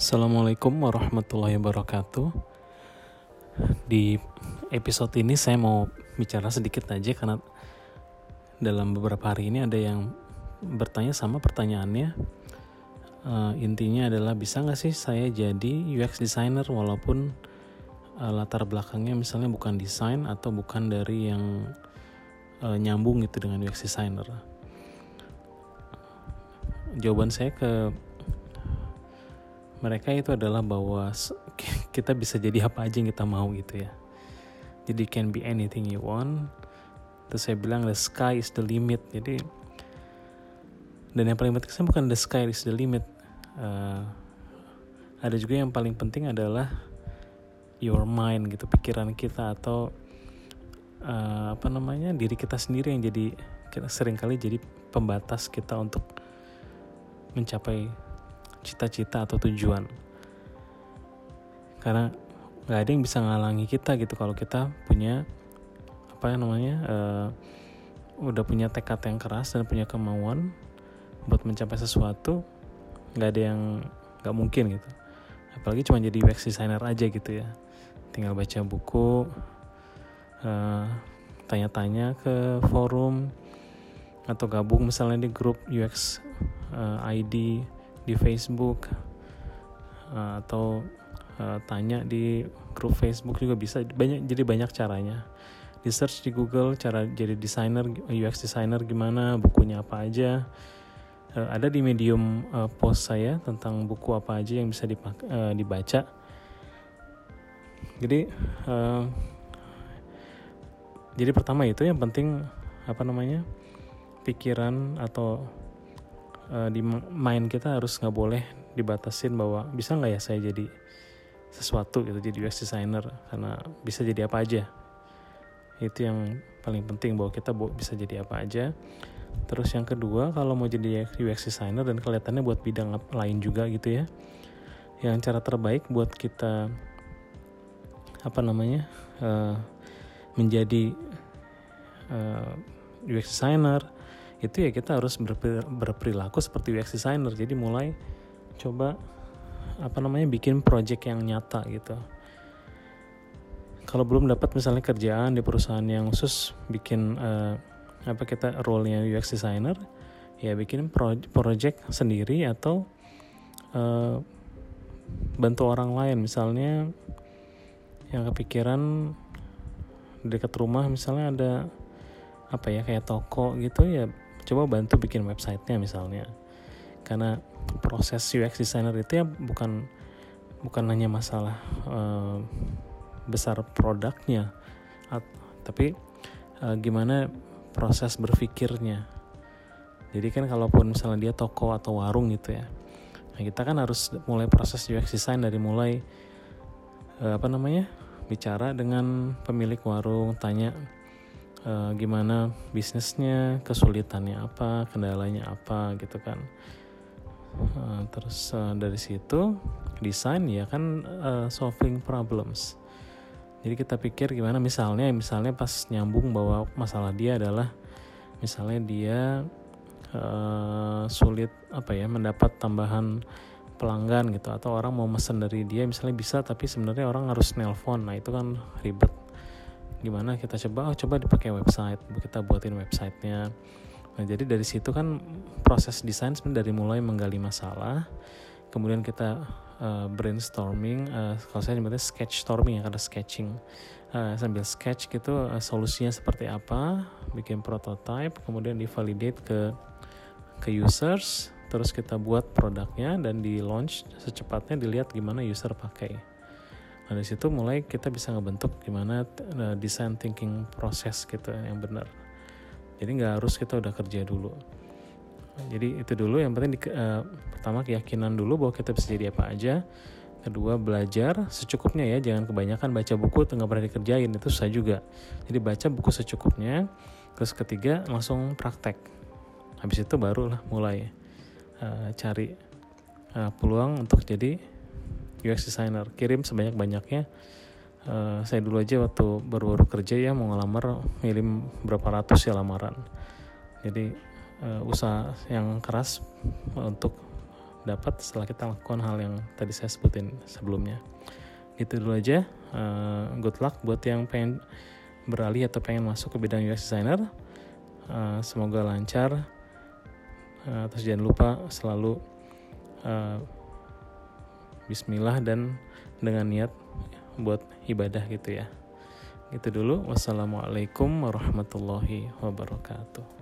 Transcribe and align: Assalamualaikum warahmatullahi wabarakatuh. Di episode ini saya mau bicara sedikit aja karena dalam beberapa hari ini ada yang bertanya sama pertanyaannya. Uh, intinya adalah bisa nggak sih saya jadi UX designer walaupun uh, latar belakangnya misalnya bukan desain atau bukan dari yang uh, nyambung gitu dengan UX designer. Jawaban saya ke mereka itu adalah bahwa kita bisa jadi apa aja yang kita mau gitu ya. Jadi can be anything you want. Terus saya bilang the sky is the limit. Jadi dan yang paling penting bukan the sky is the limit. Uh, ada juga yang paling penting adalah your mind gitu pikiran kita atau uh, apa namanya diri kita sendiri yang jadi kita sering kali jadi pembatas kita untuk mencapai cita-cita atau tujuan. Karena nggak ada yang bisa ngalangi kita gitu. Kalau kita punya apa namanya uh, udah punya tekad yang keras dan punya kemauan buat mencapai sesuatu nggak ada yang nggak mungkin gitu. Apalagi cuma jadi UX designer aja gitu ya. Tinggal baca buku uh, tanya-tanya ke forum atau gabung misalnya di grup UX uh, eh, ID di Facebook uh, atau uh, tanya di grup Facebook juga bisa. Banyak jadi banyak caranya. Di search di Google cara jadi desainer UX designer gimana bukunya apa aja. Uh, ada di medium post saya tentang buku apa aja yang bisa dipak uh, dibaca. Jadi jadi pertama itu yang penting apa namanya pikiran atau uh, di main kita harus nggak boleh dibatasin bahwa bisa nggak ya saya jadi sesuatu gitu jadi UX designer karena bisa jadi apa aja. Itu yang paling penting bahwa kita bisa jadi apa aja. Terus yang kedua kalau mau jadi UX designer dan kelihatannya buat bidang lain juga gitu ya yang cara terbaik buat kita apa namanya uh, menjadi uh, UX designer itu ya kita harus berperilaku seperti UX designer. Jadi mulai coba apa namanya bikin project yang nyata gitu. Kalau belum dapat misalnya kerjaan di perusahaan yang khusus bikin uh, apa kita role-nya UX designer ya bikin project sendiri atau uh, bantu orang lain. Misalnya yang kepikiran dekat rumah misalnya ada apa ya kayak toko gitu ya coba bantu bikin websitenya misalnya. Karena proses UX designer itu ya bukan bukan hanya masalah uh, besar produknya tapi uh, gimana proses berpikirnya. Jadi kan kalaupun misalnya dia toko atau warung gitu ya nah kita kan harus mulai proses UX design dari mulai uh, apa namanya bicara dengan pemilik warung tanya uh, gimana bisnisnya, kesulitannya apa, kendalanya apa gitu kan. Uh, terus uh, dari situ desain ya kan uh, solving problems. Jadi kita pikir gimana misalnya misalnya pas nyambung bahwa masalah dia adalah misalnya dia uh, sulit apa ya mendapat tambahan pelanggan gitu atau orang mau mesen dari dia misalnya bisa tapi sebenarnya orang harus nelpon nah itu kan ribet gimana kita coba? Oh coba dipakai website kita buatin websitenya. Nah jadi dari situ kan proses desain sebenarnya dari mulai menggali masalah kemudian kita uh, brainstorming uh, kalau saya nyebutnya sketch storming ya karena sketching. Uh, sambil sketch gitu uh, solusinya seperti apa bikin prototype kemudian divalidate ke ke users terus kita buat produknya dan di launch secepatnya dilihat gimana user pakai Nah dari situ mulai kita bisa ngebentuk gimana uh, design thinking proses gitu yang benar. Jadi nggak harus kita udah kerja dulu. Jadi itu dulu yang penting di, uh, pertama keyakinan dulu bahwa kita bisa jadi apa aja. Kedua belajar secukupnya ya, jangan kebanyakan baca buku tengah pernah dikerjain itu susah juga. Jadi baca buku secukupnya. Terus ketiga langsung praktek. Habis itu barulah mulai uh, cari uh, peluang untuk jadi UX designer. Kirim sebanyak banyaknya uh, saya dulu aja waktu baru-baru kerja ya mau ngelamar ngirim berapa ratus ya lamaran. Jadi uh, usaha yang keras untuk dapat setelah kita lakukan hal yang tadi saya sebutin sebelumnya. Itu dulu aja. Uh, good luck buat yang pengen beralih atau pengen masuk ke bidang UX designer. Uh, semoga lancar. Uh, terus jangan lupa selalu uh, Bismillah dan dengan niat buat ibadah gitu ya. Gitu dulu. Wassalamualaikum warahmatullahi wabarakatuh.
Assalamualaikum 0.00 0.80
warahmatullahi 0.80 1.60
wabarakatuh. 1.60 2.32
Di 3.84 4.16
episode 4.72 5.12
ini 5.20 5.36
saya 5.36 5.60
mau 5.60 5.92
bicara 6.16 6.48
sedikit 6.48 6.88
aja 6.88 7.12
karena 7.12 7.36
dalam 8.56 8.96
beberapa 8.96 9.28
hari 9.28 9.52
ini 9.52 9.60
ada 9.60 9.76
yang 9.76 10.08
bertanya 10.64 11.12
sama 11.12 11.36
pertanyaannya. 11.36 12.16
Uh, 13.28 13.52
intinya 13.60 14.08
adalah 14.08 14.32
bisa 14.32 14.64
nggak 14.64 14.80
sih 14.80 14.96
saya 14.96 15.28
jadi 15.28 15.84
UX 15.92 16.16
designer 16.16 16.64
walaupun 16.64 17.36
uh, 18.16 18.32
latar 18.32 18.64
belakangnya 18.64 19.12
misalnya 19.12 19.52
bukan 19.52 19.76
desain 19.76 20.24
atau 20.24 20.48
bukan 20.48 20.88
dari 20.88 21.28
yang 21.28 21.76
uh, 22.64 22.80
nyambung 22.80 23.20
gitu 23.20 23.44
dengan 23.44 23.68
UX 23.68 23.84
designer. 23.84 24.24
Jawaban 26.96 27.28
saya 27.28 27.52
ke 27.52 27.92
mereka 29.80 30.12
itu 30.12 30.32
adalah 30.36 30.60
bahwa 30.60 31.12
kita 31.94 32.12
bisa 32.16 32.36
jadi 32.36 32.68
apa 32.68 32.86
aja 32.86 33.00
yang 33.00 33.08
kita 33.08 33.24
mau 33.24 33.48
gitu 33.56 33.84
ya. 33.84 33.90
Jadi 34.88 35.04
can 35.08 35.28
be 35.32 35.44
anything 35.44 35.88
you 35.88 36.00
want. 36.00 36.48
Terus 37.28 37.48
saya 37.48 37.56
bilang 37.56 37.84
the 37.88 37.96
sky 37.96 38.40
is 38.40 38.52
the 38.52 38.64
limit. 38.64 39.00
Jadi 39.12 39.40
dan 41.10 41.24
yang 41.26 41.38
paling 41.38 41.52
penting 41.58 41.88
bukan 41.88 42.06
the 42.06 42.18
sky 42.18 42.46
is 42.46 42.62
the 42.62 42.74
limit. 42.74 43.02
Uh, 43.58 44.06
ada 45.20 45.36
juga 45.36 45.60
yang 45.60 45.68
paling 45.68 45.92
penting 45.92 46.30
adalah 46.30 46.70
your 47.80 48.04
mind 48.04 48.52
gitu 48.52 48.68
pikiran 48.68 49.12
kita 49.16 49.56
atau 49.56 49.92
uh, 51.04 51.56
apa 51.56 51.66
namanya 51.68 52.12
diri 52.12 52.36
kita 52.36 52.56
sendiri 52.56 52.92
yang 52.92 53.04
jadi 53.04 53.36
kita 53.72 53.88
sering 53.88 54.16
kali 54.16 54.36
jadi 54.36 54.60
pembatas 54.92 55.48
kita 55.48 55.76
untuk 55.76 56.04
mencapai 57.32 58.09
cita-cita 58.60 59.24
atau 59.24 59.36
tujuan. 59.36 59.84
Karena 61.80 62.12
nggak 62.68 62.80
ada 62.80 62.90
yang 62.90 63.02
bisa 63.02 63.18
ngalangi 63.18 63.66
kita 63.66 63.96
gitu. 63.96 64.14
Kalau 64.14 64.36
kita 64.36 64.70
punya 64.86 65.24
apa 66.12 66.36
namanya 66.36 66.74
uh, 66.84 67.26
udah 68.20 68.44
punya 68.44 68.68
tekad 68.68 69.00
yang 69.08 69.16
keras 69.16 69.56
dan 69.56 69.64
punya 69.64 69.88
kemauan 69.88 70.52
buat 71.24 71.40
mencapai 71.48 71.80
sesuatu 71.80 72.44
nggak 73.16 73.30
ada 73.32 73.42
yang 73.52 73.60
nggak 74.20 74.36
mungkin 74.36 74.64
gitu. 74.76 74.88
Apalagi 75.56 75.82
cuma 75.88 75.98
jadi 75.98 76.18
UX 76.20 76.46
designer 76.46 76.80
aja 76.84 77.08
gitu 77.08 77.30
ya. 77.42 77.48
Tinggal 78.12 78.36
baca 78.36 78.60
buku 78.62 79.26
uh, 80.44 80.86
tanya-tanya 81.50 82.14
ke 82.22 82.62
forum 82.70 83.32
atau 84.30 84.46
gabung 84.46 84.86
misalnya 84.86 85.26
di 85.26 85.30
grup 85.32 85.58
UX 85.66 86.22
uh, 86.70 87.02
eh, 87.10 87.18
ID 87.18 87.34
di 88.04 88.14
Facebook 88.16 88.88
uh, 90.12 90.40
atau 90.40 90.84
uh, 91.38 91.58
tanya 91.68 92.04
di 92.04 92.44
grup 92.72 92.96
Facebook 92.96 93.40
juga 93.40 93.56
bisa. 93.56 93.84
Banyak 93.84 94.26
jadi 94.26 94.42
banyak 94.44 94.70
caranya. 94.72 95.26
Di 95.80 95.88
search 95.88 96.20
di 96.20 96.30
Google 96.32 96.76
cara 96.76 97.08
jadi 97.08 97.32
desainer 97.32 97.88
UX 98.12 98.44
designer 98.44 98.84
gimana 98.84 99.40
bukunya 99.40 99.80
apa 99.80 100.04
aja. 100.04 100.44
Uh, 101.30 101.48
ada 101.50 101.70
di 101.70 101.78
medium 101.80 102.42
post 102.82 103.06
saya 103.06 103.38
tentang 103.46 103.86
buku 103.86 104.12
apa 104.12 104.42
aja 104.42 104.58
yang 104.58 104.68
bisa 104.68 104.84
dipak 104.84 105.16
uh, 105.30 105.52
dibaca. 105.54 106.04
Jadi 108.00 108.24
jadi 111.20 111.36
pertama 111.36 111.68
itu 111.68 111.84
yang 111.84 112.00
penting 112.00 112.40
apa 112.88 113.02
namanya 113.04 113.44
pikiran 114.24 114.96
atau 114.96 115.44
uh, 116.50 116.68
di 116.68 116.82
main 117.14 117.46
kita 117.46 117.78
harus 117.78 117.96
nggak 117.98 118.14
boleh 118.14 118.42
dibatasin 118.74 119.34
bahwa 119.34 119.66
bisa 119.72 119.96
nggak 119.96 120.12
ya 120.14 120.20
saya 120.20 120.38
jadi 120.52 120.66
sesuatu 121.50 122.06
gitu 122.06 122.22
jadi 122.22 122.46
UX 122.46 122.62
designer 122.62 123.02
karena 123.30 123.58
bisa 123.82 124.06
jadi 124.06 124.30
apa 124.30 124.42
aja. 124.42 124.62
Itu 125.80 126.06
yang 126.06 126.38
paling 126.60 126.84
penting 126.86 127.16
bahwa 127.16 127.32
kita 127.32 127.50
bisa 127.54 127.96
jadi 127.96 128.22
apa 128.22 128.44
aja. 128.44 128.70
Terus 129.46 129.70
yang 129.74 129.86
kedua 129.86 130.30
kalau 130.30 130.54
mau 130.54 130.70
jadi 130.70 131.06
UX 131.18 131.50
designer 131.50 131.82
dan 131.82 131.98
kelihatannya 131.98 132.42
buat 132.42 132.62
bidang 132.62 132.94
lain 133.10 133.38
juga 133.42 133.66
gitu 133.70 134.02
ya 134.02 134.04
yang 135.00 135.16
cara 135.20 135.40
terbaik 135.40 135.88
buat 135.88 136.12
kita 136.12 136.68
apa 138.20 138.40
namanya 138.44 138.84
uh, 139.24 139.56
menjadi 140.36 140.92
uh, 142.12 142.52
UX 143.08 143.32
designer 143.32 143.80
itu 144.40 144.56
ya 144.64 144.70
kita 144.72 144.96
harus 144.96 145.20
berperilaku 145.68 146.40
seperti 146.40 146.72
UX 146.72 146.96
designer. 146.96 147.32
Jadi 147.36 147.52
mulai 147.52 147.92
coba 148.56 148.96
apa 149.80 149.98
namanya 150.00 150.28
bikin 150.28 150.64
project 150.64 151.08
yang 151.08 151.20
nyata 151.24 151.64
gitu. 151.68 151.96
Kalau 153.84 154.04
belum 154.06 154.28
dapat 154.28 154.56
misalnya 154.56 154.84
kerjaan 154.84 155.36
di 155.36 155.42
perusahaan 155.44 155.84
yang 155.84 156.08
khusus 156.08 156.56
bikin 156.72 157.20
uh, 157.20 157.56
apa 158.08 158.22
kita 158.24 158.64
role-nya 158.64 159.04
UX 159.04 159.36
designer 159.36 159.76
ya 160.40 160.56
bikin 160.56 160.88
project 161.32 161.84
sendiri 161.92 162.48
atau 162.48 162.88
uh, 163.76 164.24
bantu 165.36 165.62
orang 165.68 165.92
lain. 165.92 166.16
Misalnya 166.24 166.88
yang 168.08 168.24
kepikiran 168.32 169.12
dekat 170.24 170.52
rumah 170.56 170.88
misalnya 170.88 171.26
ada 171.32 171.52
apa 172.50 172.68
ya 172.68 172.82
kayak 172.82 173.06
toko 173.06 173.56
gitu 173.56 173.86
ya 173.86 174.04
coba 174.46 174.68
bantu 174.68 175.00
bikin 175.00 175.26
websitenya 175.26 175.76
misalnya. 175.80 176.24
Karena 177.02 177.40
proses 177.82 178.22
UX 178.36 178.60
designer 178.60 178.94
itu 178.96 179.20
ya 179.20 179.24
bukan 179.24 179.88
bukan 180.60 180.84
hanya 180.92 181.08
masalah 181.08 181.56
uh, 181.88 182.38
besar 183.24 183.62
produknya 183.62 184.52
tapi 185.60 185.94
uh, 186.64 186.74
gimana 186.80 187.30
proses 187.70 188.18
berpikirnya. 188.18 189.06
Jadi 190.10 190.28
kan 190.34 190.44
kalaupun 190.50 190.90
misalnya 190.90 191.30
dia 191.30 191.34
toko 191.36 191.70
atau 191.70 192.02
warung 192.02 192.32
gitu 192.34 192.58
ya 192.58 192.66
nah 193.40 193.48
kita 193.48 193.64
kan 193.64 193.80
harus 193.80 194.12
mulai 194.28 194.52
proses 194.52 194.84
UX 194.92 195.16
design 195.16 195.40
dari 195.40 195.56
mulai 195.56 195.96
uh, 197.24 197.40
apa 197.40 197.48
namanya 197.48 197.88
bicara 198.28 198.76
dengan 198.76 199.32
pemilik 199.48 199.80
warung 199.80 200.36
tanya 200.36 200.76
uh, 201.66 201.90
gimana 201.96 202.52
bisnisnya, 202.72 203.60
kesulitannya 203.64 204.36
apa, 204.38 204.86
kendalanya 204.92 205.50
apa 205.52 205.96
gitu 205.98 206.20
kan. 206.20 206.38
Uh, 207.58 208.06
terus 208.14 208.54
uh, 208.54 208.72
dari 208.78 208.94
situ 208.94 209.58
desain 209.98 210.46
ya 210.46 210.64
kan 210.70 211.04
uh, 211.04 211.46
solving 211.50 211.98
problems. 211.98 212.78
Jadi 213.60 213.74
kita 213.76 214.00
pikir 214.00 214.32
gimana 214.32 214.56
misalnya 214.56 215.12
misalnya 215.12 215.52
pas 215.52 215.84
nyambung 215.92 216.32
bahwa 216.32 216.64
masalah 216.78 217.12
dia 217.12 217.36
adalah 217.36 217.68
misalnya 218.40 218.80
dia 218.80 219.20
uh, 220.16 221.04
sulit 221.12 221.52
apa 221.68 221.92
ya 221.92 222.08
mendapat 222.08 222.56
tambahan 222.56 223.20
pelanggan 223.76 224.32
gitu 224.36 224.52
atau 224.52 224.76
orang 224.76 224.92
mau 224.92 225.08
mesen 225.08 225.40
dari 225.40 225.64
dia 225.64 225.88
misalnya 225.88 226.12
bisa 226.12 226.44
tapi 226.44 226.68
sebenarnya 226.68 227.08
orang 227.08 227.32
harus 227.32 227.56
nelpon 227.56 228.04
nah 228.04 228.12
itu 228.12 228.28
kan 228.28 228.60
ribet 228.84 229.08
gimana 230.00 230.36
kita 230.40 230.56
coba? 230.68 230.90
Oh 230.92 230.96
coba 230.96 231.20
dipakai 231.20 231.52
website 231.52 232.00
kita 232.20 232.40
buatin 232.44 232.76
websitenya. 232.76 233.52
Nah 234.16 234.24
jadi 234.24 234.44
dari 234.44 234.66
situ 234.66 234.90
kan 234.90 235.20
proses 235.62 236.02
desain 236.02 236.34
sebenarnya 236.34 236.64
dari 236.64 236.72
mulai 236.72 236.98
menggali 237.00 237.38
masalah 237.40 238.08
kemudian 238.70 239.02
kita 239.02 239.44
uh, 239.82 240.06
brainstorming 240.08 241.10
uh, 241.10 241.34
kalau 241.50 241.62
saya 241.62 241.76
nyebutnya 241.78 242.00
sketch 242.00 242.42
storming 242.42 242.80
ya 242.80 242.82
karena 242.86 243.00
sketching. 243.00 243.50
Uh, 244.10 244.34
sambil 244.34 244.66
sketch 244.66 245.06
gitu 245.06 245.46
uh, 245.46 245.62
solusinya 245.62 246.10
seperti 246.10 246.50
apa 246.50 247.06
bikin 247.30 247.62
prototype 247.62 248.42
kemudian 248.42 248.74
divalidate 248.74 249.38
ke 249.38 249.70
ke 250.58 250.74
users 250.74 251.54
terus 251.70 251.94
kita 251.94 252.18
buat 252.18 252.50
produknya 252.50 253.14
dan 253.22 253.38
di 253.38 253.62
launch 253.62 254.02
secepatnya 254.18 254.82
dilihat 254.82 255.14
gimana 255.14 255.46
user 255.46 255.70
pakai 255.78 256.18
Nah 257.10 257.18
dari 257.18 257.26
situ 257.26 257.50
mulai 257.50 257.82
kita 257.82 258.06
bisa 258.06 258.30
ngebentuk 258.30 258.78
gimana 258.86 259.26
uh, 259.26 259.74
design 259.74 260.14
thinking 260.14 260.62
proses 260.70 261.26
gitu 261.26 261.50
yang 261.50 261.82
benar. 261.82 262.06
Jadi 263.02 263.10
nggak 263.18 263.42
harus 263.42 263.58
kita 263.58 263.82
udah 263.82 263.90
kerja 263.90 264.22
dulu. 264.22 264.54
Jadi 265.66 265.98
itu 265.98 266.12
dulu 266.14 266.38
yang 266.38 266.54
penting 266.54 266.78
di, 266.78 266.80
uh, 266.94 267.26
pertama 267.50 267.82
keyakinan 267.82 268.38
dulu 268.38 268.62
bahwa 268.62 268.72
kita 268.78 268.94
bisa 268.94 269.10
jadi 269.10 269.34
apa 269.34 269.50
aja. 269.50 269.82
Kedua 270.40 270.78
belajar 270.78 271.50
secukupnya 271.50 272.16
ya, 272.16 272.22
jangan 272.22 272.46
kebanyakan 272.46 272.94
baca 272.94 273.12
buku 273.18 273.44
tengah 273.44 273.66
pernah 273.66 273.90
dikerjain 273.90 274.30
itu 274.30 274.46
susah 274.46 274.70
juga. 274.70 275.02
Jadi 275.50 275.58
baca 275.58 275.86
buku 275.90 276.14
secukupnya. 276.14 276.86
Terus 277.34 277.50
ketiga 277.58 278.06
langsung 278.06 278.54
praktek. 278.54 278.96
Habis 279.82 280.06
itu 280.06 280.14
barulah 280.14 280.62
mulai 280.70 281.10
uh, 281.82 282.14
cari 282.14 282.54
uh, 283.34 283.50
peluang 283.58 284.06
untuk 284.06 284.22
jadi 284.22 284.56
UX 285.44 285.68
designer. 285.68 286.08
Kirim 286.16 286.44
sebanyak 286.44 286.74
banyaknya 286.76 287.28
uh, 288.08 288.40
saya 288.46 288.60
dulu 288.64 288.80
aja 288.80 289.02
waktu 289.02 289.24
baru-baru 289.44 289.84
kerja 289.90 290.16
ya 290.16 290.32
mau 290.32 290.54
ngelamar 290.54 291.04
ngirim 291.20 291.66
berapa 291.84 292.22
ratus 292.22 292.48
ya 292.48 292.56
lamaran. 292.56 292.96
Jadi 293.84 294.12
uh, 294.64 294.80
usaha 294.86 295.34
yang 295.52 295.80
keras 295.82 296.24
untuk 296.76 297.16
dapat 297.84 298.20
setelah 298.20 298.44
kita 298.44 298.68
lakukan 298.76 299.00
hal 299.00 299.16
yang 299.20 299.34
tadi 299.56 299.72
saya 299.72 299.88
sebutin 299.88 300.32
sebelumnya. 300.44 301.00
Itu 301.80 301.96
dulu 301.96 302.16
aja. 302.16 302.44
Uh, 302.70 303.40
good 303.40 303.56
luck 303.58 303.80
buat 303.82 304.04
yang 304.04 304.28
pengen 304.28 304.60
beralih 305.26 305.66
atau 305.66 305.80
pengen 305.80 306.06
masuk 306.06 306.36
ke 306.36 306.38
bidang 306.38 306.64
UX 306.68 306.84
designer. 306.86 307.24
Uh, 308.06 308.44
semoga 308.44 308.84
lancar. 308.84 309.48
Uh, 310.68 310.84
terus 310.92 311.08
jangan 311.08 311.24
lupa 311.24 311.48
selalu 311.72 312.20
uh, 313.00 313.40
Bismillah 314.90 315.38
dan 315.38 315.78
dengan 316.18 316.50
niat 316.50 316.74
buat 317.38 317.62
ibadah 317.86 318.26
gitu 318.26 318.58
ya. 318.58 318.66
Gitu 319.54 319.70
dulu. 319.70 320.10
Wassalamualaikum 320.10 321.22
warahmatullahi 321.22 322.34
wabarakatuh. 322.42 323.39